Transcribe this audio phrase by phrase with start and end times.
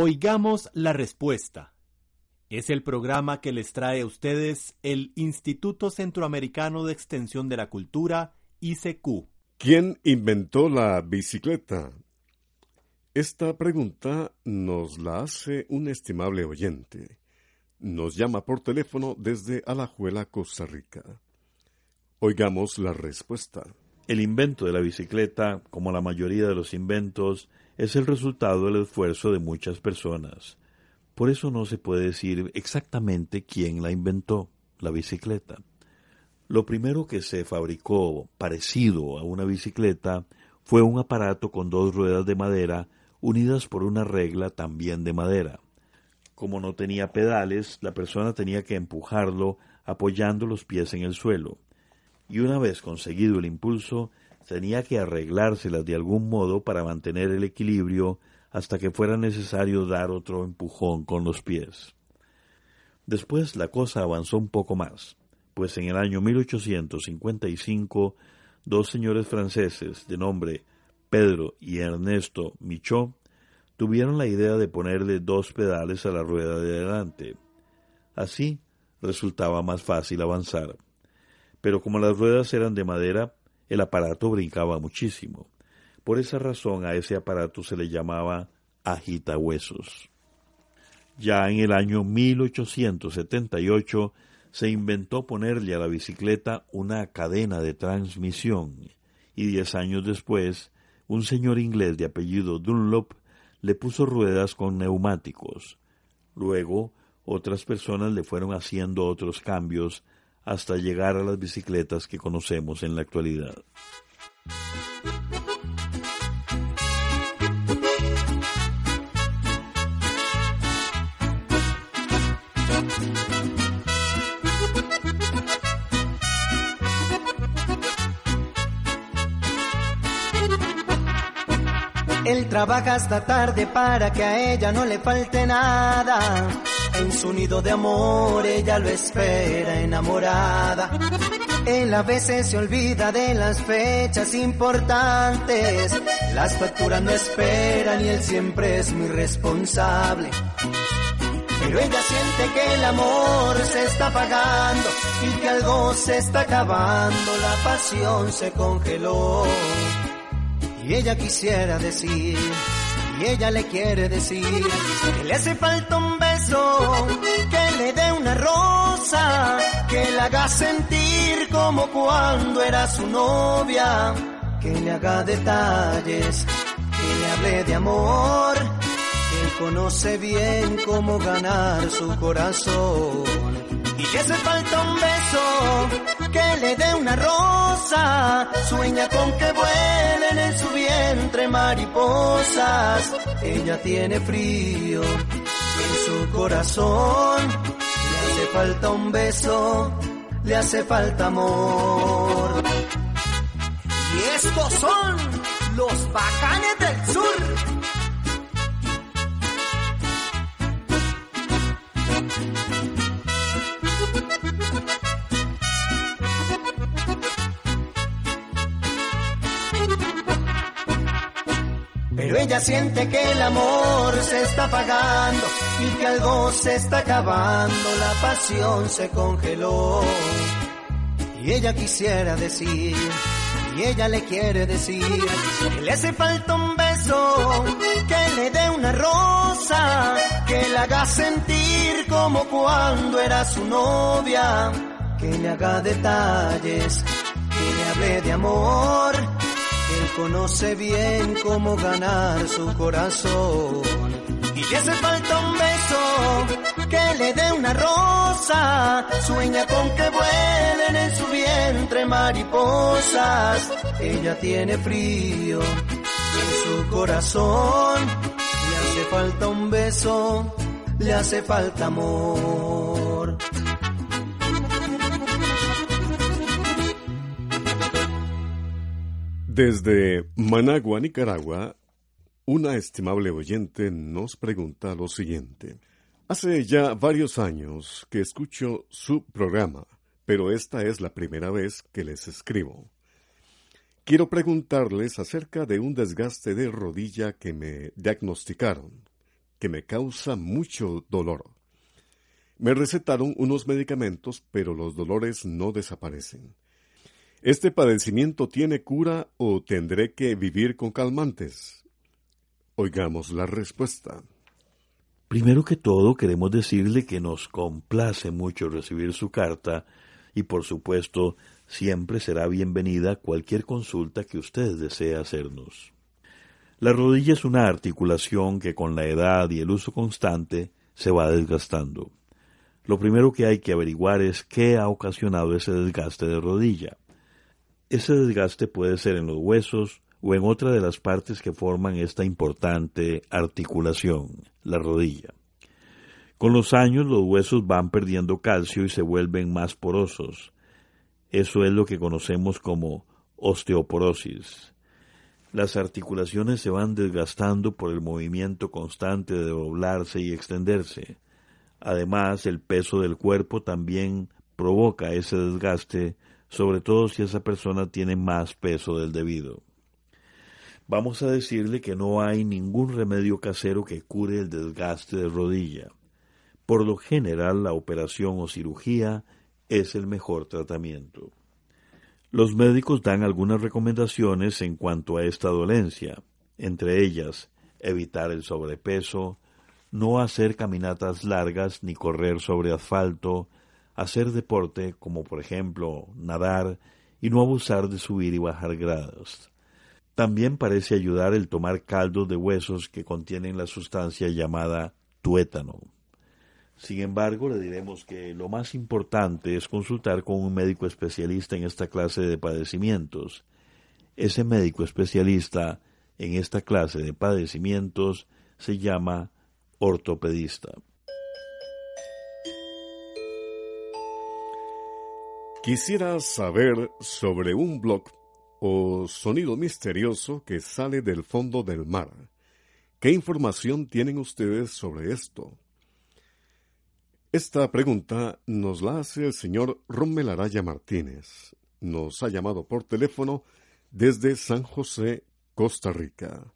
[0.00, 1.74] Oigamos la respuesta.
[2.50, 7.68] Es el programa que les trae a ustedes el Instituto Centroamericano de Extensión de la
[7.68, 9.26] Cultura, ICQ.
[9.56, 11.90] ¿Quién inventó la bicicleta?
[13.12, 17.18] Esta pregunta nos la hace un estimable oyente.
[17.80, 21.02] Nos llama por teléfono desde Alajuela, Costa Rica.
[22.20, 23.64] Oigamos la respuesta.
[24.08, 28.84] El invento de la bicicleta, como la mayoría de los inventos, es el resultado del
[28.84, 30.56] esfuerzo de muchas personas.
[31.14, 34.48] Por eso no se puede decir exactamente quién la inventó,
[34.78, 35.58] la bicicleta.
[36.48, 40.24] Lo primero que se fabricó parecido a una bicicleta
[40.64, 42.88] fue un aparato con dos ruedas de madera
[43.20, 45.60] unidas por una regla también de madera.
[46.34, 51.58] Como no tenía pedales, la persona tenía que empujarlo apoyando los pies en el suelo.
[52.28, 54.10] Y una vez conseguido el impulso,
[54.46, 58.18] tenía que arreglárselas de algún modo para mantener el equilibrio
[58.50, 61.94] hasta que fuera necesario dar otro empujón con los pies.
[63.06, 65.16] Después la cosa avanzó un poco más,
[65.54, 68.16] pues en el año 1855
[68.64, 70.64] dos señores franceses de nombre
[71.08, 73.12] Pedro y Ernesto Michaud
[73.76, 77.36] tuvieron la idea de ponerle dos pedales a la rueda de adelante.
[78.14, 78.60] Así
[79.00, 80.76] resultaba más fácil avanzar.
[81.60, 83.34] Pero como las ruedas eran de madera,
[83.68, 85.48] el aparato brincaba muchísimo.
[86.04, 88.48] Por esa razón a ese aparato se le llamaba
[88.84, 90.10] agitahuesos.
[91.18, 94.12] Ya en el año 1878
[94.52, 98.92] se inventó ponerle a la bicicleta una cadena de transmisión
[99.34, 100.70] y diez años después
[101.06, 103.14] un señor inglés de apellido Dunlop
[103.60, 105.78] le puso ruedas con neumáticos.
[106.34, 106.92] Luego
[107.24, 110.04] otras personas le fueron haciendo otros cambios
[110.48, 113.54] hasta llegar a las bicicletas que conocemos en la actualidad.
[132.24, 136.18] Él trabaja hasta tarde para que a ella no le falte nada
[136.98, 140.90] en su nido de amor ella lo espera enamorada.
[141.66, 145.92] Él a veces se olvida de las fechas importantes.
[146.34, 150.30] Las facturas no esperan y él siempre es muy responsable.
[151.60, 154.88] Pero ella siente que el amor se está apagando
[155.22, 157.36] y que algo se está acabando.
[157.42, 159.44] La pasión se congeló.
[160.84, 162.38] Y ella quisiera decir
[163.20, 164.46] y ella le quiere decir
[165.16, 171.48] que le hace falta un beso, que le dé una rosa, que le haga sentir
[171.50, 174.14] como cuando era su novia,
[174.60, 176.46] que le haga detalles,
[176.96, 183.24] que le hable de amor, que él conoce bien cómo ganar su corazón.
[183.98, 190.38] Y que hace falta un beso, que le dé una rosa, sueña con que vuelen
[190.38, 193.12] en su vientre mariposas.
[193.42, 195.02] Ella tiene frío
[196.32, 199.92] corazón, le hace falta un beso,
[200.44, 202.62] le hace falta amor.
[204.14, 205.16] Y estos son
[205.76, 207.47] los bacanes del sur.
[222.48, 225.46] Ella siente que el amor se está apagando
[225.80, 230.00] y que algo se está acabando, la pasión se congeló.
[231.42, 232.96] y ella quisiera decir,
[233.76, 235.04] y ella le quiere decir,
[235.74, 237.64] que le hace falta un beso,
[238.08, 240.16] que le dé una rosa,
[240.46, 244.72] que le haga sentir como cuando era su novia,
[245.18, 249.37] que le haga detalles, que le hable de amor,
[250.18, 253.82] conoce bien cómo ganar su corazón.
[254.54, 260.96] Y le hace falta un beso, que le dé una rosa, sueña con que vuelen
[261.04, 263.70] en su vientre mariposas.
[264.00, 267.98] Ella tiene frío en su corazón,
[268.70, 270.54] le hace falta un beso,
[270.98, 273.38] le hace falta amor.
[279.48, 281.74] Desde Managua, Nicaragua,
[282.44, 285.80] una estimable oyente nos pregunta lo siguiente.
[286.28, 289.86] Hace ya varios años que escucho su programa,
[290.26, 292.90] pero esta es la primera vez que les escribo.
[294.04, 299.08] Quiero preguntarles acerca de un desgaste de rodilla que me diagnosticaron,
[299.58, 301.44] que me causa mucho dolor.
[302.58, 306.54] Me recetaron unos medicamentos, pero los dolores no desaparecen.
[307.42, 311.84] ¿Este padecimiento tiene cura o tendré que vivir con calmantes?
[312.74, 314.24] Oigamos la respuesta.
[315.28, 319.86] Primero que todo, queremos decirle que nos complace mucho recibir su carta
[320.34, 321.36] y, por supuesto,
[321.68, 325.92] siempre será bienvenida cualquier consulta que usted desee hacernos.
[326.80, 331.30] La rodilla es una articulación que con la edad y el uso constante se va
[331.30, 332.10] desgastando.
[332.84, 336.96] Lo primero que hay que averiguar es qué ha ocasionado ese desgaste de rodilla.
[337.90, 341.96] Ese desgaste puede ser en los huesos o en otra de las partes que forman
[341.96, 344.28] esta importante articulación,
[344.62, 345.32] la rodilla.
[346.36, 350.52] Con los años los huesos van perdiendo calcio y se vuelven más porosos.
[351.30, 353.06] Eso es lo que conocemos como
[353.36, 354.74] osteoporosis.
[355.52, 361.18] Las articulaciones se van desgastando por el movimiento constante de doblarse y extenderse.
[361.80, 366.16] Además, el peso del cuerpo también provoca ese desgaste
[366.48, 369.62] sobre todo si esa persona tiene más peso del debido.
[370.86, 375.88] Vamos a decirle que no hay ningún remedio casero que cure el desgaste de rodilla.
[376.64, 379.24] Por lo general, la operación o cirugía
[379.68, 381.30] es el mejor tratamiento.
[382.30, 386.22] Los médicos dan algunas recomendaciones en cuanto a esta dolencia,
[386.56, 387.50] entre ellas
[387.80, 389.38] evitar el sobrepeso,
[389.90, 393.48] no hacer caminatas largas ni correr sobre asfalto,
[393.98, 396.78] hacer deporte como por ejemplo nadar
[397.20, 399.50] y no abusar de subir y bajar gradas.
[400.14, 405.80] También parece ayudar el tomar caldos de huesos que contienen la sustancia llamada tuétano.
[406.76, 411.64] Sin embargo, le diremos que lo más importante es consultar con un médico especialista en
[411.64, 413.44] esta clase de padecimientos.
[414.16, 415.80] Ese médico especialista
[416.18, 418.28] en esta clase de padecimientos
[418.58, 419.32] se llama
[419.80, 420.70] ortopedista.
[425.68, 428.04] Quisiera saber sobre un blog
[428.58, 432.08] o sonido misterioso que sale del fondo del mar.
[432.98, 435.58] ¿Qué información tienen ustedes sobre esto?
[437.32, 441.54] Esta pregunta nos la hace el señor Rommel Araya Martínez.
[441.82, 443.44] Nos ha llamado por teléfono
[443.90, 446.50] desde San José, Costa Rica.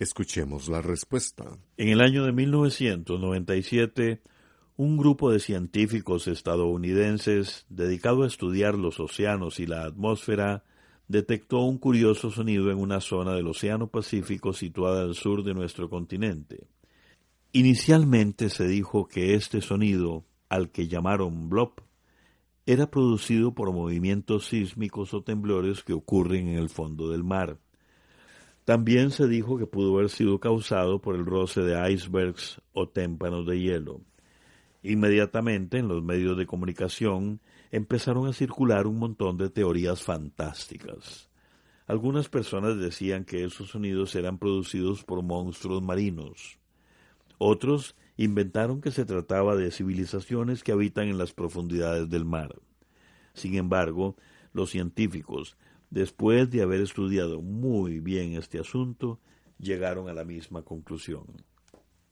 [0.00, 1.56] Escuchemos la respuesta.
[1.76, 4.22] En el año de 1997,
[4.78, 10.62] un grupo de científicos estadounidenses dedicado a estudiar los océanos y la atmósfera
[11.08, 15.90] detectó un curioso sonido en una zona del Océano Pacífico situada al sur de nuestro
[15.90, 16.68] continente.
[17.50, 21.80] Inicialmente se dijo que este sonido, al que llamaron blop,
[22.64, 27.58] era producido por movimientos sísmicos o temblores que ocurren en el fondo del mar.
[28.64, 33.44] También se dijo que pudo haber sido causado por el roce de icebergs o témpanos
[33.44, 34.02] de hielo.
[34.82, 41.28] Inmediatamente en los medios de comunicación empezaron a circular un montón de teorías fantásticas.
[41.86, 46.58] Algunas personas decían que esos sonidos eran producidos por monstruos marinos.
[47.38, 52.54] Otros inventaron que se trataba de civilizaciones que habitan en las profundidades del mar.
[53.32, 54.16] Sin embargo,
[54.52, 55.56] los científicos,
[55.90, 59.20] después de haber estudiado muy bien este asunto,
[59.58, 61.24] llegaron a la misma conclusión.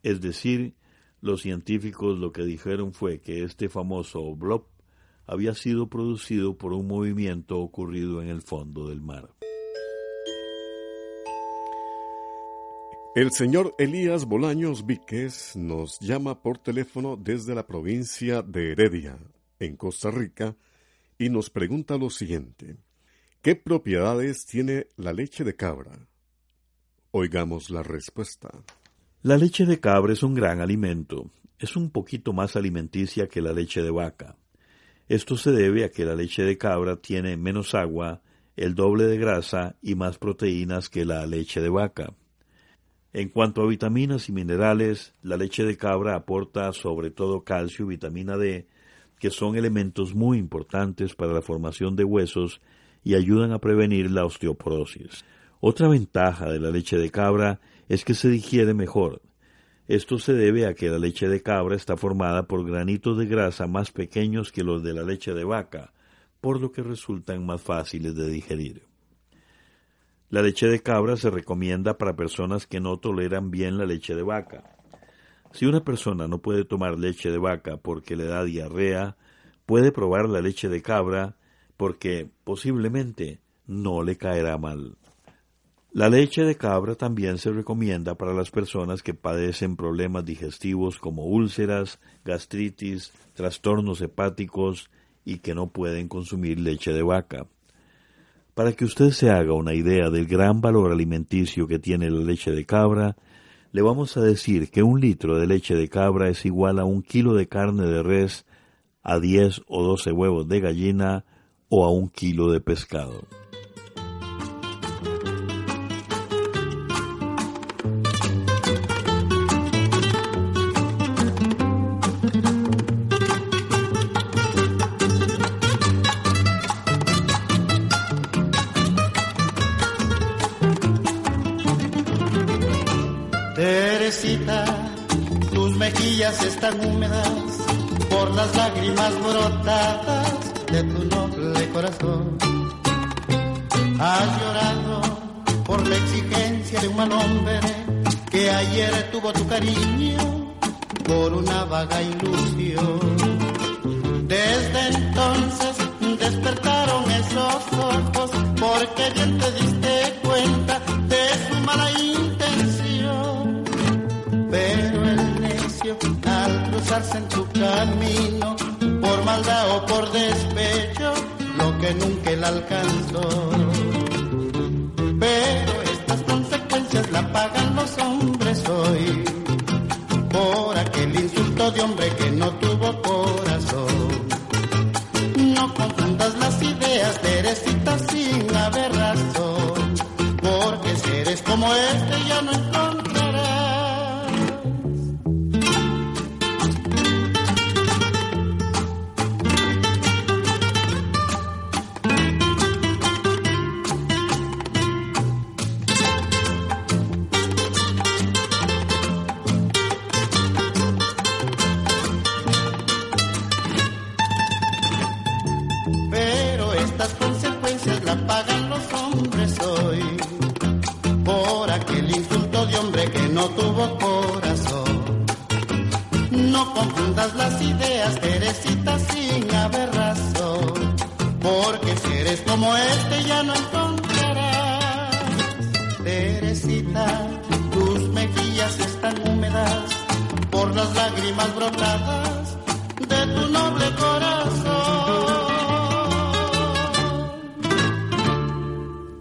[0.02, 0.74] Es decir,
[1.20, 4.66] los científicos lo que dijeron fue que este famoso blob
[5.26, 9.30] había sido producido por un movimiento ocurrido en el fondo del mar.
[13.16, 19.18] El señor Elías Bolaños Víquez nos llama por teléfono desde la provincia de Heredia,
[19.58, 20.54] en Costa Rica,
[21.18, 22.76] y nos pregunta lo siguiente.
[23.40, 25.92] ¿Qué propiedades tiene la leche de cabra?
[27.10, 28.50] Oigamos la respuesta.
[29.22, 31.30] La leche de cabra es un gran alimento.
[31.58, 34.36] Es un poquito más alimenticia que la leche de vaca.
[35.08, 38.22] Esto se debe a que la leche de cabra tiene menos agua,
[38.56, 42.12] el doble de grasa y más proteínas que la leche de vaca.
[43.12, 47.88] En cuanto a vitaminas y minerales, la leche de cabra aporta sobre todo calcio y
[47.88, 48.68] vitamina D,
[49.18, 52.60] que son elementos muy importantes para la formación de huesos
[53.02, 55.24] y ayudan a prevenir la osteoporosis.
[55.60, 59.22] Otra ventaja de la leche de cabra es que se digiere mejor.
[59.88, 63.66] Esto se debe a que la leche de cabra está formada por granitos de grasa
[63.66, 65.92] más pequeños que los de la leche de vaca,
[66.40, 68.82] por lo que resultan más fáciles de digerir.
[70.28, 74.24] La leche de cabra se recomienda para personas que no toleran bien la leche de
[74.24, 74.76] vaca.
[75.52, 79.16] Si una persona no puede tomar leche de vaca porque le da diarrea,
[79.66, 81.36] puede probar la leche de cabra
[81.76, 84.96] porque posiblemente no le caerá mal.
[85.96, 91.24] La leche de cabra también se recomienda para las personas que padecen problemas digestivos como
[91.24, 94.90] úlceras, gastritis, trastornos hepáticos
[95.24, 97.46] y que no pueden consumir leche de vaca.
[98.52, 102.50] Para que usted se haga una idea del gran valor alimenticio que tiene la leche
[102.50, 103.16] de cabra,
[103.72, 107.00] le vamos a decir que un litro de leche de cabra es igual a un
[107.00, 108.44] kilo de carne de res,
[109.02, 111.24] a 10 o 12 huevos de gallina,
[111.70, 113.26] o a un kilo de pescado.
[136.26, 137.28] Mejillas están húmedas
[138.10, 140.32] por las lágrimas brotadas
[140.72, 142.38] de tu noble corazón.
[143.98, 145.02] Has llorado
[145.64, 147.60] por la exigencia de un mal hombre
[148.30, 150.18] que ayer tuvo tu cariño
[151.04, 153.00] por una vaga ilusión.
[154.26, 155.76] Desde entonces
[156.18, 159.65] despertaron esos ojos porque bien te
[166.88, 168.54] en tu camino
[169.00, 171.12] por maldad o por despecho,
[171.58, 173.50] lo que nunca él alcanzó.
[175.18, 178.05] Pero estas consecuencias la pagan los hombres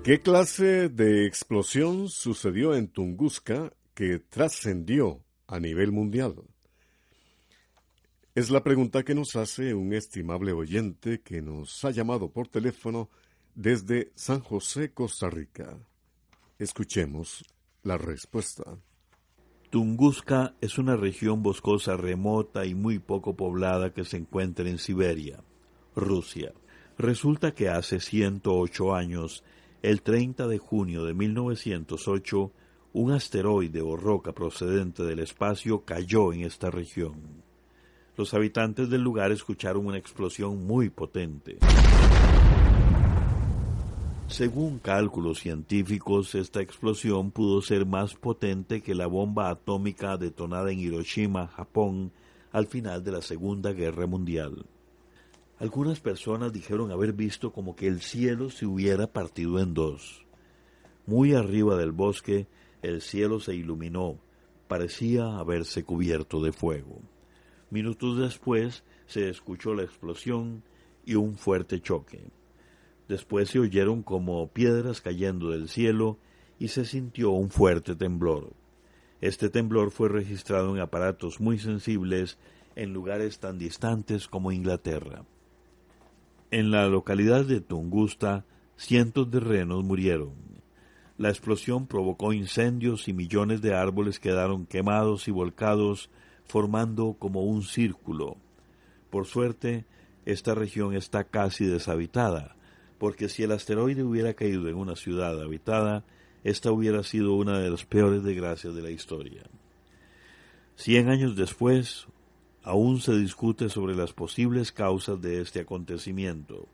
[0.05, 6.35] ¿Qué clase de explosión sucedió en Tunguska que trascendió a nivel mundial?
[8.35, 13.09] Es la pregunta que nos hace un estimable oyente que nos ha llamado por teléfono
[13.55, 15.75] desde San José, Costa Rica.
[16.59, 17.43] Escuchemos
[17.81, 18.77] la respuesta.
[19.71, 25.43] Tunguska es una región boscosa remota y muy poco poblada que se encuentra en Siberia,
[25.95, 26.53] Rusia.
[26.95, 29.43] Resulta que hace 108 años
[29.85, 32.51] el 30 de junio de 1908,
[32.93, 37.43] un asteroide o roca procedente del espacio cayó en esta región.
[38.17, 41.59] Los habitantes del lugar escucharon una explosión muy potente.
[44.27, 50.79] Según cálculos científicos, esta explosión pudo ser más potente que la bomba atómica detonada en
[50.79, 52.11] Hiroshima, Japón,
[52.51, 54.65] al final de la Segunda Guerra Mundial.
[55.57, 60.25] Algunas personas dijeron haber visto como que el cielo se hubiera partido en dos.
[61.05, 62.47] Muy arriba del bosque
[62.81, 64.19] el cielo se iluminó,
[64.67, 66.99] parecía haberse cubierto de fuego.
[67.69, 70.61] Minutos después se escuchó la explosión
[71.05, 72.19] y un fuerte choque.
[73.07, 76.17] Después se oyeron como piedras cayendo del cielo
[76.59, 78.51] y se sintió un fuerte temblor.
[79.21, 82.37] Este temblor fue registrado en aparatos muy sensibles
[82.75, 85.23] en lugares tan distantes como Inglaterra.
[86.51, 88.45] En la localidad de Tungusta,
[88.77, 90.33] cientos de renos murieron.
[91.17, 96.09] La explosión provocó incendios y millones de árboles quedaron quemados y volcados,
[96.45, 98.37] formando como un círculo.
[99.09, 99.85] Por suerte,
[100.25, 102.55] esta región está casi deshabitada,
[102.99, 106.03] porque si el asteroide hubiera caído en una ciudad habitada,
[106.43, 109.43] esta hubiera sido una de las peores desgracias de la historia.
[110.75, 112.07] Cien años después,
[112.65, 116.67] aún se discute sobre las posibles causas de este acontecimiento.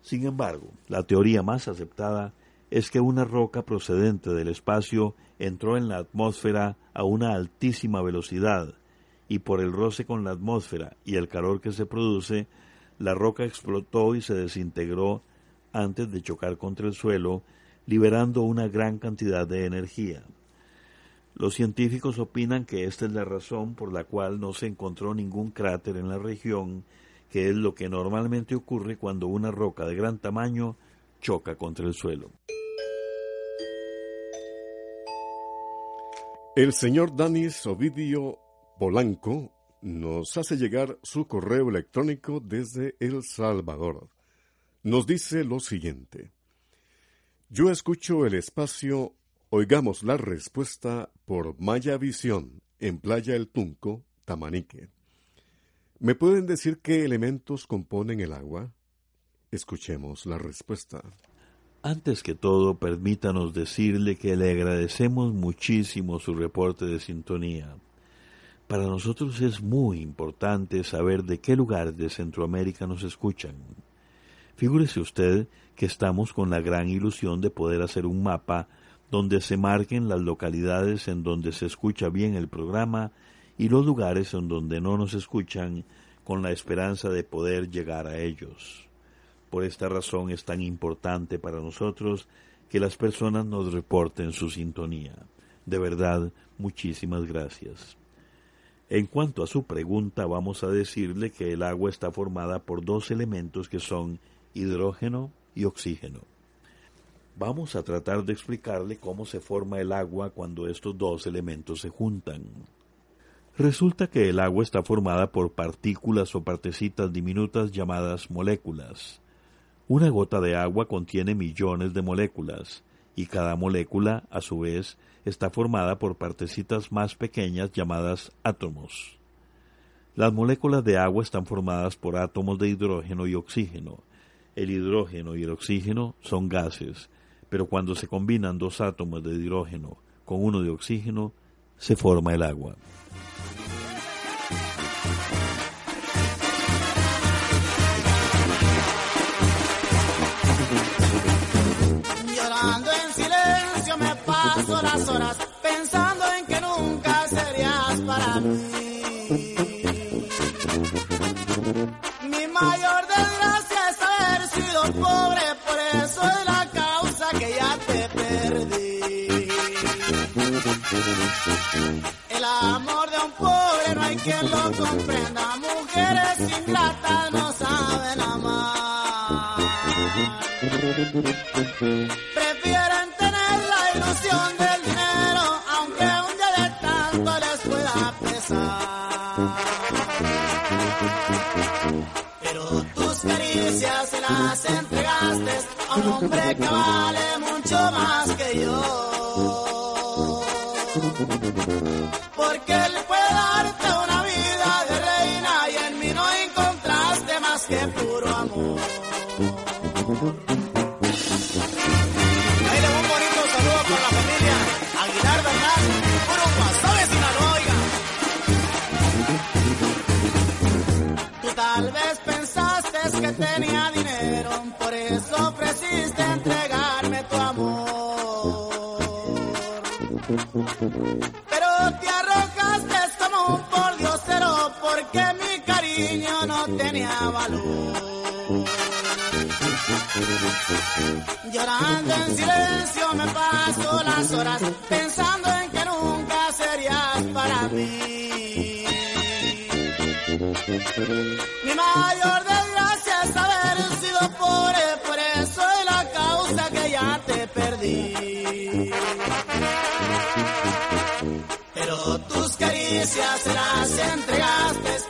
[0.00, 2.32] Sin embargo, la teoría más aceptada
[2.70, 8.74] es que una roca procedente del espacio entró en la atmósfera a una altísima velocidad
[9.28, 12.48] y por el roce con la atmósfera y el calor que se produce,
[12.98, 15.22] la roca explotó y se desintegró
[15.74, 17.42] antes de chocar contra el suelo
[17.84, 20.24] liberando una gran cantidad de energía.
[21.34, 25.50] Los científicos opinan que esta es la razón por la cual no se encontró ningún
[25.50, 26.84] cráter en la región,
[27.30, 30.76] que es lo que normalmente ocurre cuando una roca de gran tamaño
[31.20, 32.30] choca contra el suelo.
[36.54, 38.38] El señor Danis Ovidio
[38.78, 44.10] Polanco nos hace llegar su correo electrónico desde El Salvador.
[44.82, 46.32] Nos dice lo siguiente.
[47.48, 49.14] Yo escucho el espacio
[49.54, 54.88] Oigamos la respuesta por Maya Visión en Playa El Tunco, Tamanique.
[55.98, 58.72] ¿Me pueden decir qué elementos componen el agua?
[59.50, 61.02] Escuchemos la respuesta.
[61.82, 67.76] Antes que todo, permítanos decirle que le agradecemos muchísimo su reporte de sintonía.
[68.68, 73.56] Para nosotros es muy importante saber de qué lugares de Centroamérica nos escuchan.
[74.56, 78.66] Figúrese usted que estamos con la gran ilusión de poder hacer un mapa
[79.12, 83.12] donde se marquen las localidades en donde se escucha bien el programa
[83.58, 85.84] y los lugares en donde no nos escuchan
[86.24, 88.88] con la esperanza de poder llegar a ellos.
[89.50, 92.26] Por esta razón es tan importante para nosotros
[92.70, 95.14] que las personas nos reporten su sintonía.
[95.66, 97.98] De verdad, muchísimas gracias.
[98.88, 103.10] En cuanto a su pregunta, vamos a decirle que el agua está formada por dos
[103.10, 104.20] elementos que son
[104.54, 106.31] hidrógeno y oxígeno.
[107.34, 111.88] Vamos a tratar de explicarle cómo se forma el agua cuando estos dos elementos se
[111.88, 112.44] juntan.
[113.56, 119.20] Resulta que el agua está formada por partículas o partecitas diminutas llamadas moléculas.
[119.88, 122.82] Una gota de agua contiene millones de moléculas,
[123.14, 129.18] y cada molécula, a su vez, está formada por partecitas más pequeñas llamadas átomos.
[130.14, 134.00] Las moléculas de agua están formadas por átomos de hidrógeno y oxígeno,
[134.54, 137.08] el hidrógeno y el oxígeno son gases,
[137.52, 141.34] pero cuando se combinan dos átomos de hidrógeno con uno de oxígeno,
[141.76, 142.76] se forma el agua.
[152.34, 155.51] Llorando en silencio me paso las horas
[174.52, 179.56] lo comprenda, mujeres ingratas no saben amar.
[182.38, 185.44] Prefieren tener la ilusión del dinero,
[185.76, 188.92] aunque un día de tanto les pueda pesar.
[194.06, 195.52] se las entregaste
[195.88, 198.82] a un hombre que vale mucho más que yo.
[202.36, 203.41] Porque él puede
[223.22, 228.98] que tenía dinero, por eso ofreciste entregarme tu amor.
[231.50, 231.66] Pero
[232.00, 238.11] te arrojaste como un pordiosero porque mi cariño no tenía valor.
[241.52, 248.86] Llorando en silencio me paso las horas pensando en que nunca serías para mí.
[251.64, 257.46] Mi mayor desgracia debes haber sido pobre, por eso es la causa que ya te
[257.48, 258.90] perdí.
[261.74, 265.01] Pero tus caricias se las entregaste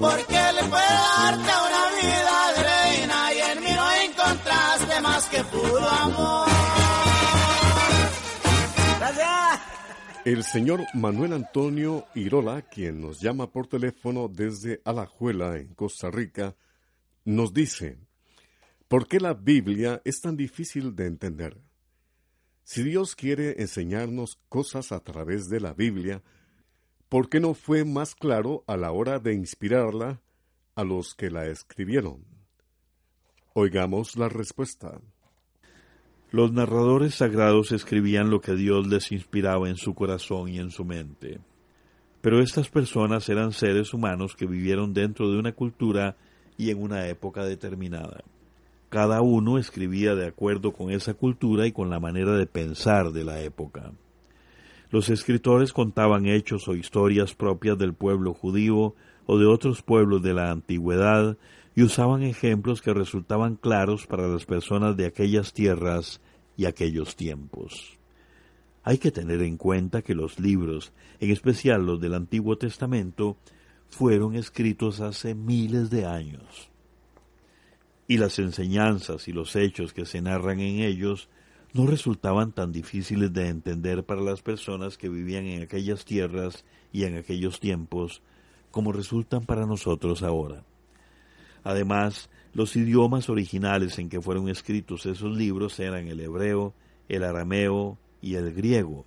[0.00, 5.44] Porque le puede darte una vida de reina y en mí no encontraste más que
[5.44, 6.48] puro amor.
[10.24, 16.56] El señor Manuel Antonio Irola, quien nos llama por teléfono desde Alajuela, en Costa Rica,
[17.26, 17.98] nos dice,
[18.88, 21.60] ¿por qué la Biblia es tan difícil de entender?
[22.64, 26.22] Si Dios quiere enseñarnos cosas a través de la Biblia,
[27.10, 30.22] ¿por qué no fue más claro a la hora de inspirarla
[30.76, 32.24] a los que la escribieron?
[33.52, 35.00] Oigamos la respuesta.
[36.30, 40.84] Los narradores sagrados escribían lo que Dios les inspiraba en su corazón y en su
[40.84, 41.40] mente.
[42.20, 46.16] Pero estas personas eran seres humanos que vivieron dentro de una cultura
[46.56, 48.22] y en una época determinada.
[48.88, 53.24] Cada uno escribía de acuerdo con esa cultura y con la manera de pensar de
[53.24, 53.92] la época.
[54.90, 60.34] Los escritores contaban hechos o historias propias del pueblo judío o de otros pueblos de
[60.34, 61.36] la antigüedad
[61.76, 66.20] y usaban ejemplos que resultaban claros para las personas de aquellas tierras
[66.56, 67.98] y aquellos tiempos.
[68.82, 73.36] Hay que tener en cuenta que los libros, en especial los del Antiguo Testamento,
[73.88, 76.70] fueron escritos hace miles de años.
[78.08, 81.28] Y las enseñanzas y los hechos que se narran en ellos
[81.72, 87.04] no resultaban tan difíciles de entender para las personas que vivían en aquellas tierras y
[87.04, 88.22] en aquellos tiempos
[88.70, 90.64] como resultan para nosotros ahora.
[91.62, 96.74] Además, los idiomas originales en que fueron escritos esos libros eran el hebreo,
[97.08, 99.06] el arameo y el griego,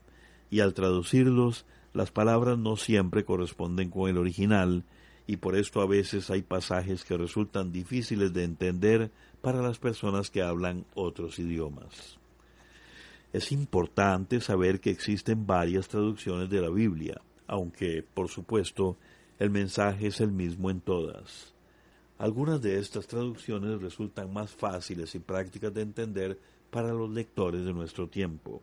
[0.49, 4.83] y al traducirlos las palabras no siempre corresponden con el original,
[5.27, 10.29] y por esto a veces hay pasajes que resultan difíciles de entender para las personas
[10.29, 12.22] que hablan otros idiomas.
[13.33, 18.95] Es importante saber que existen varias traducciones de la Biblia, aunque, por supuesto,
[19.39, 21.55] el mensaje es el mismo en todas.
[22.19, 27.73] Algunas de estas traducciones resultan más fáciles y prácticas de entender para los lectores de
[27.73, 28.61] nuestro tiempo.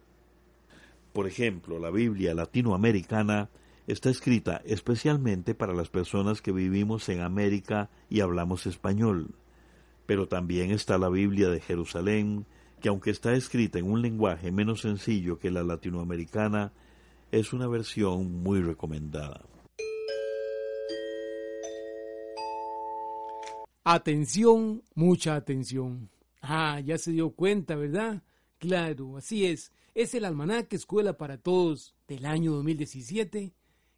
[1.13, 3.51] Por ejemplo, la Biblia latinoamericana
[3.89, 9.35] está escrita especialmente para las personas que vivimos en América y hablamos español.
[10.07, 12.47] Pero también está la Biblia de Jerusalén,
[12.81, 16.73] que aunque está escrita en un lenguaje menos sencillo que la latinoamericana,
[17.31, 19.43] es una versión muy recomendada.
[23.85, 26.11] Atención, mucha atención.
[26.43, 28.23] Ah, ya se dio cuenta, ¿verdad?
[28.59, 29.73] Claro, así es.
[29.95, 33.53] Es el almanaque Escuela para Todos del año 2017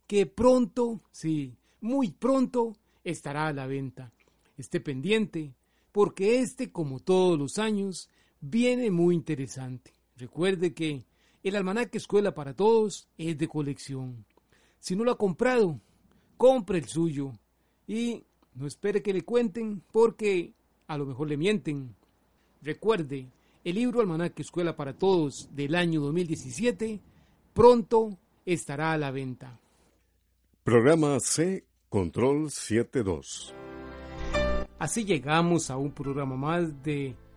[0.06, 4.12] que pronto, sí, muy pronto estará a la venta.
[4.58, 5.54] Esté pendiente,
[5.90, 8.08] porque este, como todos los años,
[8.42, 9.92] viene muy interesante.
[10.16, 11.06] Recuerde que
[11.42, 14.26] el almanaque Escuela para Todos es de colección.
[14.78, 15.80] Si no lo ha comprado,
[16.36, 17.32] compre el suyo
[17.86, 18.24] y
[18.54, 20.52] no espere que le cuenten porque
[20.88, 21.94] a lo mejor le mienten.
[22.60, 23.28] Recuerde,
[23.64, 27.00] el libro Almanaque Escuela para Todos del año 2017
[27.54, 29.58] pronto estará a la venta.
[30.64, 33.54] Programa C, Control 72.
[34.78, 37.14] Así llegamos a un programa más de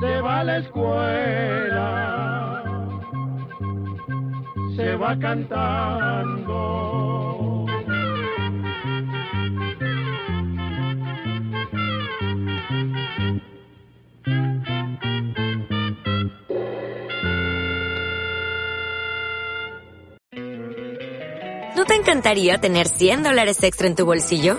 [0.00, 1.82] Se va a la escuela,
[4.76, 6.66] se va cantando.
[21.74, 24.58] ¿No te encantaría tener 100 dólares extra en tu bolsillo?